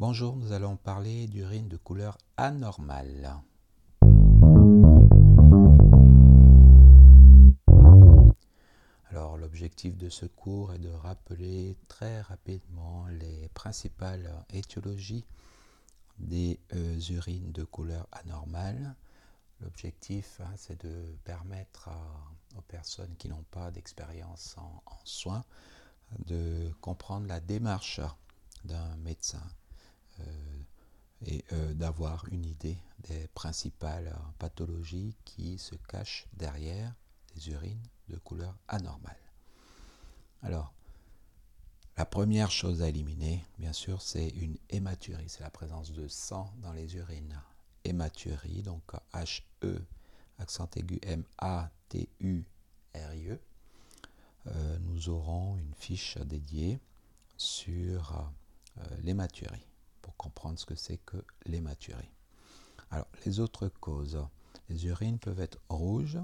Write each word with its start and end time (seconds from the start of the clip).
Bonjour, 0.00 0.34
nous 0.34 0.52
allons 0.52 0.78
parler 0.78 1.26
d'urine 1.26 1.68
de 1.68 1.76
couleur 1.76 2.16
anormale. 2.38 3.36
Alors 9.10 9.36
l'objectif 9.36 9.98
de 9.98 10.08
ce 10.08 10.24
cours 10.24 10.72
est 10.72 10.78
de 10.78 10.88
rappeler 10.88 11.76
très 11.86 12.22
rapidement 12.22 13.08
les 13.08 13.50
principales 13.50 14.32
étiologies 14.54 15.26
des 16.16 16.58
euh, 16.72 16.98
urines 17.10 17.52
de 17.52 17.64
couleur 17.64 18.08
anormale. 18.10 18.96
L'objectif, 19.60 20.40
hein, 20.40 20.54
c'est 20.56 20.82
de 20.82 21.14
permettre 21.24 21.90
aux 22.56 22.62
personnes 22.62 23.14
qui 23.18 23.28
n'ont 23.28 23.44
pas 23.50 23.70
d'expérience 23.70 24.56
en, 24.56 24.82
soins 25.04 25.44
de 26.24 26.72
comprendre 26.80 27.26
la 27.26 27.40
démarche 27.40 28.00
d'un 28.64 28.96
médecin 28.96 29.42
et 31.30 31.44
euh, 31.52 31.72
d'avoir 31.74 32.26
une 32.30 32.44
idée 32.44 32.78
des 33.08 33.28
principales 33.28 34.14
pathologies 34.38 35.14
qui 35.24 35.58
se 35.58 35.74
cachent 35.88 36.26
derrière 36.34 36.94
les 37.34 37.50
urines 37.50 37.82
de 38.08 38.16
couleur 38.16 38.56
anormale. 38.68 39.16
Alors, 40.42 40.72
la 41.96 42.04
première 42.04 42.50
chose 42.50 42.82
à 42.82 42.88
éliminer, 42.88 43.44
bien 43.58 43.72
sûr, 43.72 44.02
c'est 44.02 44.28
une 44.28 44.56
hématurie, 44.70 45.28
c'est 45.28 45.42
la 45.42 45.50
présence 45.50 45.92
de 45.92 46.08
sang 46.08 46.52
dans 46.62 46.72
les 46.72 46.96
urines. 46.96 47.40
Hématurie, 47.84 48.62
donc 48.62 48.82
H-E, 49.12 49.82
accent 50.38 50.68
aigu 50.76 50.98
M-A-T-U-R-I-E. 51.02 52.48
Euh, 54.46 54.78
nous 54.80 55.08
aurons 55.08 55.56
une 55.58 55.74
fiche 55.74 56.18
dédiée 56.18 56.78
sur 57.36 58.30
euh, 58.78 58.82
l'hématurie 59.02 59.69
pour 60.02 60.16
comprendre 60.16 60.58
ce 60.58 60.66
que 60.66 60.74
c'est 60.74 60.98
que 60.98 61.24
l'hématurie. 61.46 62.10
Alors, 62.90 63.06
les 63.24 63.40
autres 63.40 63.68
causes. 63.68 64.20
Les 64.68 64.86
urines 64.86 65.18
peuvent 65.18 65.40
être 65.40 65.58
rouges, 65.68 66.18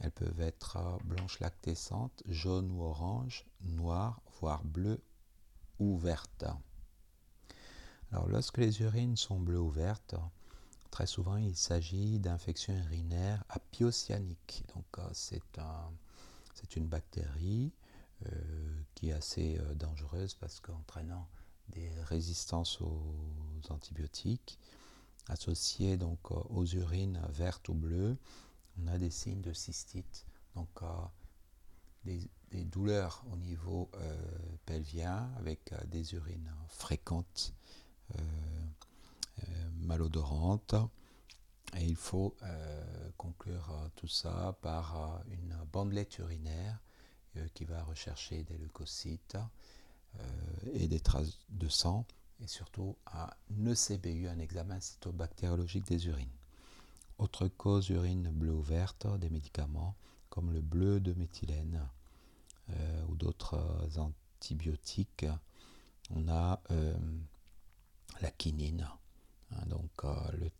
elles 0.00 0.10
peuvent 0.10 0.40
être 0.40 0.76
euh, 0.76 0.98
blanches 1.04 1.40
lactescentes, 1.40 2.22
jaunes 2.26 2.70
ou 2.70 2.82
oranges, 2.82 3.46
noires, 3.62 4.20
voire 4.40 4.64
bleues 4.64 5.02
ou 5.78 5.96
vertes. 5.96 6.44
Alors, 8.12 8.28
lorsque 8.28 8.58
les 8.58 8.80
urines 8.80 9.16
sont 9.16 9.38
bleues 9.38 9.60
ou 9.60 9.70
vertes, 9.70 10.14
très 10.90 11.06
souvent 11.06 11.36
il 11.36 11.56
s'agit 11.56 12.18
d'infections 12.18 12.74
urinaires 12.74 13.44
apiocyaniques. 13.48 14.64
Donc, 14.74 14.86
euh, 14.98 15.08
c'est 15.12 15.58
un, 15.58 15.90
une 16.76 16.86
bactérie 16.86 17.72
euh, 18.26 18.82
qui 18.94 19.10
est 19.10 19.12
assez 19.12 19.58
dangereuse 19.74 20.34
parce 20.34 20.60
qu'entraînant 20.60 21.28
des 21.70 21.90
résistances 22.04 22.80
aux 22.80 23.14
antibiotiques, 23.70 24.58
associées 25.28 25.96
donc 25.96 26.30
aux 26.30 26.66
urines 26.66 27.20
vertes 27.30 27.68
ou 27.68 27.74
bleues, 27.74 28.16
on 28.82 28.86
a 28.88 28.98
des 28.98 29.10
signes 29.10 29.40
de 29.40 29.52
cystite, 29.52 30.26
donc 30.54 30.68
euh, 30.82 30.86
des, 32.04 32.64
douleurs 32.64 33.24
au 33.32 33.36
niveau 33.36 33.90
euh, 33.94 34.16
pelvien 34.66 35.30
avec 35.38 35.72
euh, 35.72 35.78
des 35.86 36.14
urines 36.14 36.52
fréquentes, 36.68 37.54
malodorantes. 39.78 40.74
Et 41.76 41.84
il 41.84 41.94
faut 41.94 42.34
conclure 43.16 43.72
tout 43.94 44.08
ça 44.08 44.56
par 44.60 45.22
une 45.30 45.56
bandelette 45.72 46.18
urinaire 46.18 46.80
qui 47.54 47.64
va 47.64 47.84
rechercher 47.84 48.42
des 48.42 48.58
leucocytes 48.58 49.36
et 50.72 50.88
des 50.88 51.00
traces 51.00 51.38
de 51.48 51.68
sang 51.68 52.04
et 52.42 52.46
surtout 52.46 52.96
un 53.12 53.28
ECBU, 53.66 54.28
un 54.28 54.38
examen 54.38 54.80
cytobactériologique 54.80 55.86
des 55.86 56.06
urines. 56.06 56.28
Autre 57.18 57.48
cause 57.48 57.90
urine 57.90 58.30
bleue 58.30 58.54
ou 58.54 58.62
verte, 58.62 59.06
des 59.18 59.30
médicaments 59.30 59.94
comme 60.30 60.52
le 60.52 60.60
bleu 60.60 61.00
de 61.00 61.12
méthylène 61.12 61.86
euh, 62.70 63.04
ou 63.08 63.16
d'autres 63.16 63.98
antibiotiques. 63.98 65.26
On 66.10 66.28
a 66.28 66.60
euh, 66.70 66.96
la 68.22 68.30
quinine, 68.30 68.88
hein, 69.50 69.66
donc 69.66 69.90
euh, 70.04 70.14
le 70.38 70.50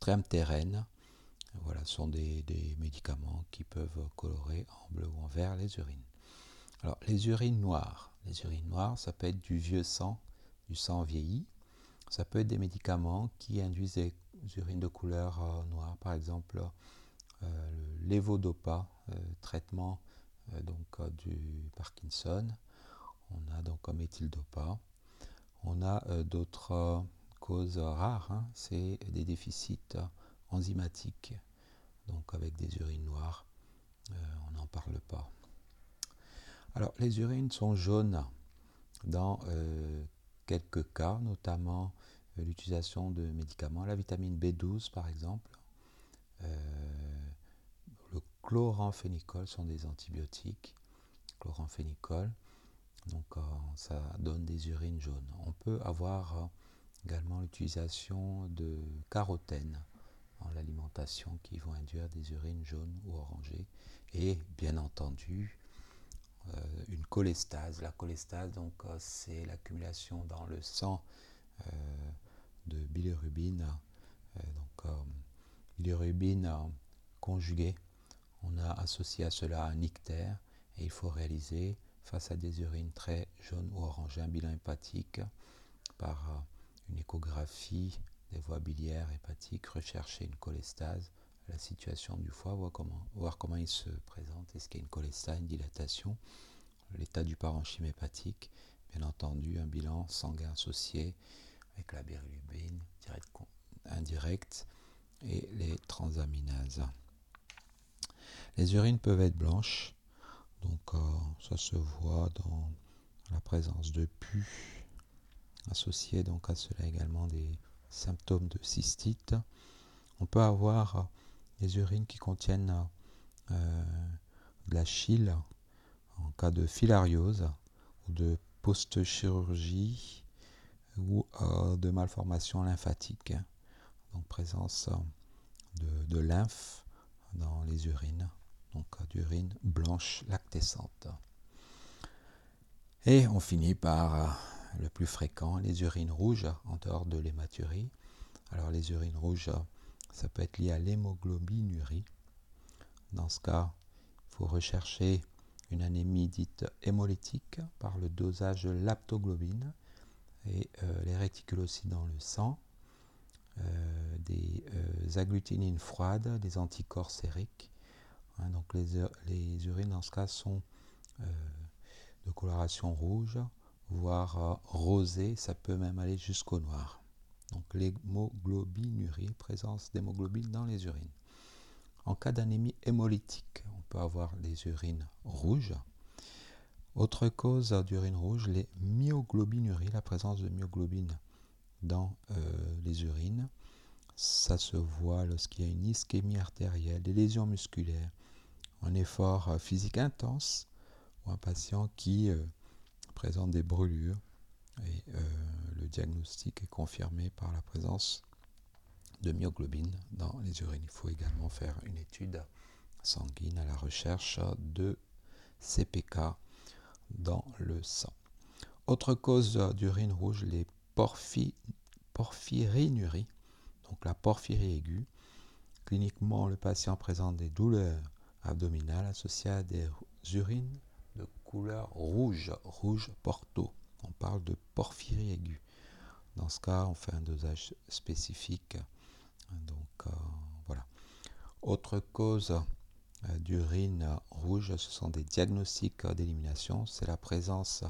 triamtérène. 0.00 0.84
Voilà, 1.62 1.84
sont 1.84 2.08
des, 2.08 2.42
des, 2.42 2.76
médicaments 2.78 3.44
qui 3.50 3.64
peuvent 3.64 4.08
colorer 4.16 4.66
en 4.68 4.94
bleu 4.94 5.08
ou 5.08 5.24
en 5.24 5.28
vert 5.28 5.56
les 5.56 5.78
urines. 5.78 6.04
Alors, 6.82 6.98
les 7.06 7.28
urines 7.28 7.60
noires. 7.60 8.12
Les 8.28 8.42
urines 8.42 8.68
noires, 8.68 8.98
ça 8.98 9.10
peut 9.10 9.26
être 9.26 9.40
du 9.40 9.56
vieux 9.56 9.82
sang, 9.82 10.20
du 10.68 10.74
sang 10.74 11.02
vieilli. 11.02 11.46
Ça 12.10 12.26
peut 12.26 12.40
être 12.40 12.46
des 12.46 12.58
médicaments 12.58 13.30
qui 13.38 13.62
induisent 13.62 13.94
des 13.94 14.14
urines 14.58 14.80
de 14.80 14.86
couleur 14.86 15.42
euh, 15.42 15.64
noire, 15.70 15.96
par 15.96 16.12
exemple 16.12 16.62
euh, 17.42 17.70
le 18.02 18.16
levodopa, 18.16 18.86
euh, 19.10 19.14
traitement 19.40 19.98
donc 20.62 21.00
du 21.16 21.70
Parkinson. 21.76 22.46
On 23.30 23.58
a 23.58 23.62
donc 23.62 23.80
comme 23.80 24.00
éthyldopa. 24.00 24.78
On 25.64 25.82
a 25.82 26.22
d'autres 26.24 27.04
causes 27.40 27.78
rares, 27.78 28.30
hein. 28.30 28.46
c'est 28.54 28.98
des 29.08 29.24
déficits 29.24 29.96
enzymatiques, 30.50 31.34
donc 32.06 32.34
avec 32.34 32.56
des 32.56 32.76
urines 32.76 33.04
noires. 33.04 33.44
on. 34.10 34.57
Alors, 36.78 36.94
les 37.00 37.18
urines 37.18 37.50
sont 37.50 37.74
jaunes 37.74 38.24
dans 39.02 39.40
quelques 40.46 40.92
cas, 40.92 41.18
notamment 41.22 41.92
l'utilisation 42.36 43.10
de 43.10 43.22
médicaments, 43.22 43.84
la 43.84 43.96
vitamine 43.96 44.38
B12 44.38 44.92
par 44.92 45.08
exemple, 45.08 45.58
euh, 46.44 47.30
le 48.12 48.20
chloramphénicol 48.44 49.48
sont 49.48 49.64
des 49.64 49.86
antibiotiques, 49.86 50.76
chloramphénicol, 51.40 52.30
donc 53.08 53.24
euh, 53.36 53.40
ça 53.74 54.00
donne 54.20 54.44
des 54.44 54.68
urines 54.68 55.00
jaunes. 55.00 55.26
On 55.46 55.50
peut 55.50 55.80
avoir 55.82 56.38
euh, 56.38 56.46
également 57.06 57.40
l'utilisation 57.40 58.46
de 58.50 58.78
carotène 59.10 59.82
dans 60.40 60.50
l'alimentation 60.50 61.40
qui 61.42 61.58
vont 61.58 61.72
induire 61.72 62.08
des 62.10 62.30
urines 62.30 62.64
jaunes 62.64 63.00
ou 63.04 63.16
orangées. 63.16 63.66
Et 64.14 64.38
bien 64.56 64.76
entendu 64.76 65.58
La 67.18 67.90
cholestase, 67.96 68.52
donc, 68.52 68.72
c'est 68.98 69.44
l'accumulation 69.46 70.24
dans 70.26 70.46
le 70.46 70.62
sang 70.62 71.02
de 72.68 72.78
bilirubine. 72.78 73.66
Euh, 74.36 74.40
donc, 74.40 74.86
euh, 74.86 75.02
bilirubine 75.78 76.50
conjuguée, 77.20 77.74
on 78.42 78.56
a 78.58 78.72
associé 78.80 79.24
à 79.24 79.30
cela 79.30 79.64
un 79.64 79.82
ictère 79.82 80.38
et 80.76 80.84
il 80.84 80.90
faut 80.90 81.08
réaliser 81.08 81.76
face 82.04 82.30
à 82.30 82.36
des 82.36 82.60
urines 82.60 82.92
très 82.92 83.28
jaunes 83.40 83.70
ou 83.74 83.82
orangées 83.82 84.20
un 84.20 84.28
bilan 84.28 84.52
hépatique 84.52 85.20
par 85.98 86.30
euh, 86.30 86.38
une 86.90 86.98
échographie 86.98 87.98
des 88.32 88.40
voies 88.40 88.60
biliaires 88.60 89.10
hépatiques, 89.12 89.66
rechercher 89.66 90.26
une 90.26 90.36
cholestase, 90.36 91.10
la 91.48 91.58
situation 91.58 92.16
du 92.18 92.28
foie, 92.28 92.54
voir 92.54 92.70
comment, 92.70 93.06
voir 93.14 93.38
comment 93.38 93.56
il 93.56 93.68
se 93.68 93.88
présente, 94.06 94.54
est-ce 94.54 94.68
qu'il 94.68 94.80
y 94.80 94.82
a 94.82 94.84
une 94.84 94.90
cholestase, 94.90 95.38
une 95.40 95.46
dilatation, 95.46 96.16
l'état 96.96 97.24
du 97.24 97.36
parenchyme 97.36 97.86
hépatique, 97.86 98.50
bien 98.92 99.06
entendu 99.06 99.58
un 99.58 99.66
bilan 99.66 100.06
sanguin 100.08 100.50
associé 100.50 101.14
avec 101.74 101.92
la 101.92 102.02
bilirubine 102.02 102.80
indirecte 103.90 104.66
et 105.22 105.48
les 105.52 105.76
transaminases. 105.86 106.82
Les 108.56 108.74
urines 108.74 108.98
peuvent 108.98 109.20
être 109.20 109.36
blanches, 109.36 109.94
donc 110.62 110.80
euh, 110.94 110.98
ça 111.48 111.56
se 111.56 111.76
voit 111.76 112.28
dans 112.44 112.70
la 113.30 113.40
présence 113.40 113.92
de 113.92 114.06
pus, 114.20 114.84
associé 115.70 116.22
donc 116.22 116.50
à 116.50 116.54
cela 116.54 116.86
également 116.86 117.26
des 117.28 117.58
symptômes 117.90 118.48
de 118.48 118.58
cystite. 118.62 119.34
On 120.20 120.26
peut 120.26 120.42
avoir 120.42 121.08
des 121.60 121.78
urines 121.78 122.06
qui 122.06 122.18
contiennent 122.18 122.86
euh, 123.50 123.84
de 124.66 124.74
la 124.74 124.84
chyle 124.84 125.36
en 126.24 126.30
cas 126.32 126.50
de 126.50 126.66
filariose 126.66 127.48
ou 128.08 128.12
de 128.12 128.38
post-chirurgie 128.62 130.24
ou 130.96 131.26
euh, 131.40 131.76
de 131.76 131.90
malformations 131.90 132.62
lymphatiques, 132.62 133.32
donc 134.12 134.26
présence 134.26 134.88
de, 136.08 136.18
lymphe 136.18 136.84
dans 137.34 137.62
les 137.64 137.86
urines, 137.86 138.28
donc 138.74 138.86
d'urine 139.10 139.54
blanche 139.62 140.24
lactescente. 140.28 141.08
Et 143.06 143.28
on 143.28 143.40
finit 143.40 143.74
par 143.74 144.14
euh, 144.14 144.26
le 144.80 144.88
plus 144.88 145.06
fréquent, 145.06 145.58
les 145.58 145.82
urines 145.82 146.10
rouges 146.10 146.48
en 146.64 146.76
dehors 146.76 147.06
de 147.06 147.18
l'hématurie. 147.18 147.90
Alors 148.50 148.70
les 148.70 148.90
urines 148.90 149.16
rouges, 149.16 149.50
ça 150.10 150.28
peut 150.28 150.42
être 150.42 150.58
lié 150.58 150.72
à 150.72 150.78
l'hémoglobinurie. 150.78 152.04
Dans 153.12 153.28
ce 153.28 153.40
cas, 153.40 153.72
il 154.32 154.36
faut 154.36 154.46
rechercher 154.46 155.22
une 155.70 155.82
anémie 155.82 156.28
dite 156.28 156.64
hémolytique 156.82 157.60
par 157.78 157.98
le 157.98 158.08
dosage 158.08 158.64
de 158.64 158.70
l'aptoglobine 158.70 159.72
et 160.46 160.68
euh, 160.82 161.02
les 161.04 161.16
réticulocytes 161.16 161.88
dans 161.88 162.06
le 162.06 162.18
sang, 162.18 162.58
des 164.20 164.62
agglutinines 165.16 165.80
froides, 165.80 166.38
des 166.38 166.58
anticorps 166.58 167.10
sériques. 167.10 167.72
Hein, 168.38 168.50
donc 168.50 168.72
les, 168.72 168.86
les, 169.26 169.66
urines 169.66 169.88
dans 169.88 170.02
ce 170.02 170.12
cas 170.12 170.28
sont 170.28 170.62
de 172.24 172.30
coloration 172.30 172.94
rouge, 172.94 173.40
voire 173.90 174.60
rosée, 174.64 175.34
ça 175.34 175.54
peut 175.54 175.76
même 175.76 175.98
aller 175.98 176.16
jusqu'au 176.18 176.60
noir. 176.60 177.00
Donc 177.52 177.64
l'hémoglobinurie, 177.74 179.32
présence 179.38 179.90
d'hémoglobine 179.92 180.50
dans 180.50 180.66
les 180.66 180.84
urines. 180.84 181.10
En 182.08 182.14
cas 182.14 182.32
d'anémie 182.32 182.74
hémolytique, 182.84 183.62
on 183.76 183.82
peut 183.90 183.98
avoir 183.98 184.34
des 184.38 184.66
urines 184.66 185.06
rouges. 185.26 185.74
Autre 186.94 187.28
cause 187.28 187.70
d'urine 187.86 188.16
rouge, 188.16 188.48
les 188.48 188.66
myoglobinuries, 188.80 189.90
la 189.92 190.00
présence 190.00 190.40
de 190.40 190.48
myoglobine 190.48 191.18
dans 191.82 192.16
euh, 192.30 192.34
les 192.82 193.02
urines. 193.02 193.50
Ça 194.16 194.56
se 194.56 194.78
voit 194.78 195.26
lorsqu'il 195.26 195.66
y 195.66 195.68
a 195.68 195.70
une 195.70 195.84
ischémie 195.84 196.38
artérielle, 196.38 197.02
des 197.02 197.12
lésions 197.12 197.44
musculaires, 197.44 198.10
un 198.80 198.94
effort 198.94 199.50
euh, 199.50 199.58
physique 199.58 199.98
intense 199.98 200.66
ou 201.26 201.30
un 201.30 201.36
patient 201.36 201.90
qui 201.96 202.30
euh, 202.30 202.42
présente 203.14 203.50
des 203.50 203.62
brûlures. 203.62 204.16
Le 205.76 205.88
diagnostic 205.88 206.62
est 206.62 206.68
confirmé 206.68 207.28
par 207.28 207.52
la 207.52 207.60
présence 207.60 208.22
de 209.22 209.32
myoglobine 209.32 209.90
dans 210.12 210.38
les 210.44 210.60
urines. 210.62 210.84
Il 210.84 210.90
faut 210.90 211.08
également 211.08 211.48
faire 211.48 211.74
une 211.84 211.96
étude 211.96 212.44
sanguine 213.02 213.58
à 213.58 213.64
la 213.64 213.76
recherche 213.76 214.38
de 214.58 214.96
CPK 215.60 216.18
dans 217.10 217.44
le 217.58 217.82
sang. 217.82 218.12
Autre 218.86 219.14
cause 219.14 219.56
d'urine 219.74 220.12
rouge, 220.12 220.44
les 220.44 220.66
porphyrinuries, 220.94 223.26
donc 223.88 224.04
la 224.04 224.14
porphyrie 224.14 224.76
aiguë. 224.76 225.06
Cliniquement, 225.84 226.48
le 226.48 226.56
patient 226.56 226.96
présente 226.96 227.36
des 227.36 227.48
douleurs 227.48 228.02
abdominales 228.42 229.06
associées 229.06 229.50
à 229.50 229.62
des 229.62 229.88
urines 230.34 230.78
de 231.16 231.26
couleur 231.44 231.88
rouge, 231.90 232.52
rouge 232.64 233.10
porto. 233.22 233.72
On 234.04 234.12
parle 234.12 234.44
de 234.44 234.56
porphyrie 234.74 235.32
aiguë. 235.32 235.60
Dans 236.36 236.48
ce 236.48 236.60
cas, 236.60 236.86
on 236.86 236.94
fait 236.94 237.14
un 237.14 237.20
dosage 237.20 237.74
spécifique. 237.88 238.76
Donc 239.50 240.06
euh, 240.06 240.10
voilà. 240.66 240.84
Autre 241.62 242.00
cause 242.12 242.50
euh, 243.28 243.38
d'urine 243.38 244.18
rouge, 244.30 244.76
ce 244.76 244.90
sont 244.90 245.08
des 245.08 245.24
diagnostics 245.24 246.06
d'élimination. 246.06 246.86
C'est 246.86 247.06
la 247.06 247.16
présence, 247.16 247.84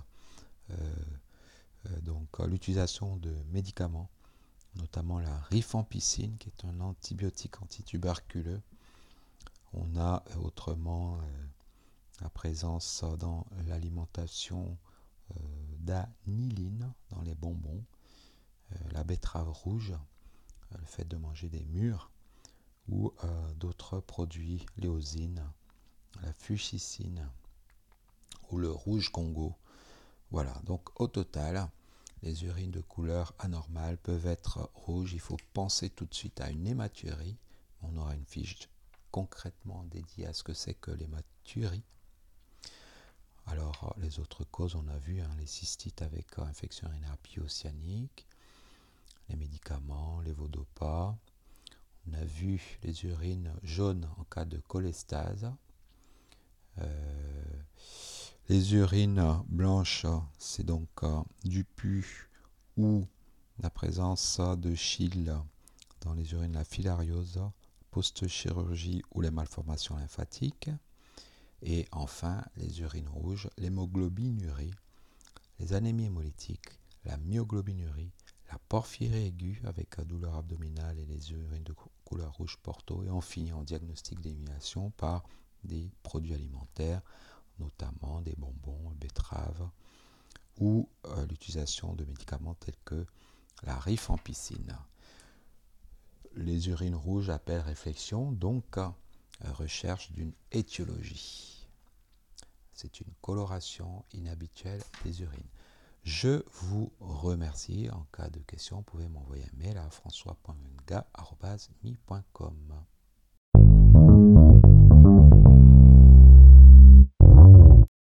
euh, 0.71 2.01
donc 2.03 2.39
l'utilisation 2.41 3.17
de 3.17 3.35
médicaments, 3.51 4.11
notamment 4.77 5.19
la 5.19 5.39
rifampicine, 5.51 6.37
qui 6.39 6.49
est 6.49 6.65
un 6.65 6.81
antibiotique 6.81 7.61
antituberculeux. 7.63 8.61
On 9.73 9.97
a 9.97 10.25
autrement 10.43 11.19
la 12.21 12.31
présence 12.31 13.05
dans 13.19 13.47
l'alimentation 13.67 14.79
d'aniline 15.81 16.91
dans 17.11 17.21
les 17.21 17.35
bonbons, 17.35 17.85
la 18.93 19.05
betterave 19.05 19.51
rouge, 19.51 19.95
le 20.77 20.85
fait 20.85 21.07
de 21.07 21.17
manger 21.17 21.49
des 21.49 21.65
mûres 21.65 22.11
ou 22.89 23.13
euh, 23.25 23.55
d'autres 23.55 24.01
produits, 24.01 24.65
l'éosine, 24.77 25.43
la 26.23 26.33
fuchsicine 26.33 27.29
ou 28.51 28.59
le 28.59 28.71
rouge 28.71 29.11
Congo. 29.11 29.55
Voilà, 30.31 30.55
donc 30.65 31.01
au 31.01 31.07
total, 31.07 31.69
les 32.23 32.45
urines 32.45 32.71
de 32.71 32.81
couleur 32.81 33.35
anormale 33.39 33.97
peuvent 33.99 34.27
être 34.27 34.71
rouges. 34.75 35.13
Il 35.13 35.21
faut 35.21 35.37
penser 35.55 35.91
tout 35.91 36.07
de 36.07 36.15
suite 36.15 36.41
à 36.41 36.51
une 36.51 36.67
hématurie. 36.67 37.37
On 37.83 37.97
aura 37.97 38.15
une 38.15 38.27
fiche 38.27 38.69
concrètement 39.11 39.85
dédiée 39.85 40.27
à 40.27 40.33
ce 40.33 40.43
que 40.43 40.53
c'est 40.53 40.75
que 40.75 40.91
l'hématurie. 40.91 41.85
Alors, 43.47 43.95
les 43.99 44.19
autres 44.19 44.45
causes, 44.45 44.75
on 44.75 44.87
a 44.89 44.99
vu 44.99 45.21
hein, 45.21 45.31
les 45.39 45.47
cystites 45.47 46.03
avec 46.03 46.39
infection 46.39 46.89
urinaire 46.89 47.17
ocyanique, 47.43 48.27
les 49.29 49.37
médicaments, 49.37 50.21
les 50.21 50.33
vodopas. 50.33 51.17
On 52.07 52.15
a 52.15 52.25
vu 52.25 52.79
les 52.83 53.05
urines 53.05 53.53
jaunes 53.63 54.09
en 54.19 54.25
cas 54.25 54.45
de 54.45 54.59
cholestase. 54.59 55.53
Euh, 56.79 57.63
les 58.49 58.75
urines 58.75 59.43
blanches, 59.49 60.07
c'est 60.39 60.65
donc 60.65 60.89
euh, 61.03 61.23
du 61.45 61.65
pu 61.65 62.29
ou 62.77 63.07
la 63.61 63.71
présence 63.71 64.41
de 64.41 64.75
chyle 64.75 65.35
dans 66.01 66.15
les 66.15 66.33
urines, 66.33 66.53
la 66.53 66.65
filariose, 66.65 67.41
post-chirurgie 67.91 69.03
ou 69.13 69.21
les 69.21 69.31
malformations 69.31 69.97
lymphatiques. 69.97 70.71
Et 71.63 71.87
enfin, 71.91 72.45
les 72.57 72.81
urines 72.81 73.09
rouges, 73.09 73.51
l'hémoglobinurie, 73.59 74.75
les 75.59 75.73
anémies 75.73 76.07
hémolytiques, 76.07 76.79
la 77.05 77.17
myoglobinurie, 77.17 78.13
la 78.51 78.59
porphyrie 78.69 79.27
aiguë 79.27 79.61
avec 79.65 79.97
la 79.97 80.05
douleur 80.05 80.37
abdominale 80.37 80.99
et 80.99 81.05
les 81.05 81.33
urines 81.33 81.65
de 81.65 81.75
couleur 82.05 82.33
rouge 82.35 82.59
porto. 82.63 83.05
Et 83.05 83.11
on 83.11 83.21
finit 83.21 83.53
en 83.53 83.63
diagnostic 83.63 84.21
d'élimination 84.21 84.91
par 84.91 85.25
des 85.65 85.91
produits 86.03 86.35
alimentaires, 86.35 87.03
notamment 87.59 88.21
des 88.23 88.35
bonbons, 88.37 88.93
betteraves, 89.01 89.69
ou 90.59 90.89
euh, 91.07 91.27
l'utilisation 91.27 91.95
de 91.95 92.05
médicaments 92.05 92.55
tels 92.55 92.79
que 92.85 93.07
la 93.63 93.79
rifampicine. 93.79 94.77
Les 96.35 96.69
urines 96.69 96.95
rouges 96.95 97.31
appellent 97.31 97.61
réflexion, 97.61 98.33
donc 98.33 98.79
euh, 98.79 98.89
recherche 99.53 100.11
d'une 100.13 100.33
étiologie. 100.53 101.67
C'est 102.73 103.01
une 103.01 103.13
coloration 103.21 104.05
inhabituelle 104.13 104.83
des 105.05 105.23
urines. 105.23 105.51
Je 106.05 106.43
vous 106.53 106.93
remercie. 107.01 107.91
En 107.91 108.07
cas 108.13 108.31
de 108.31 108.39
question, 108.41 108.77
vous 108.79 108.83
pouvez 108.83 109.09
m'envoyer 109.09 109.45
un 109.45 109.57
mail 109.57 109.79
à 109.79 109.89
françois.menga.mi.com. 109.91 112.85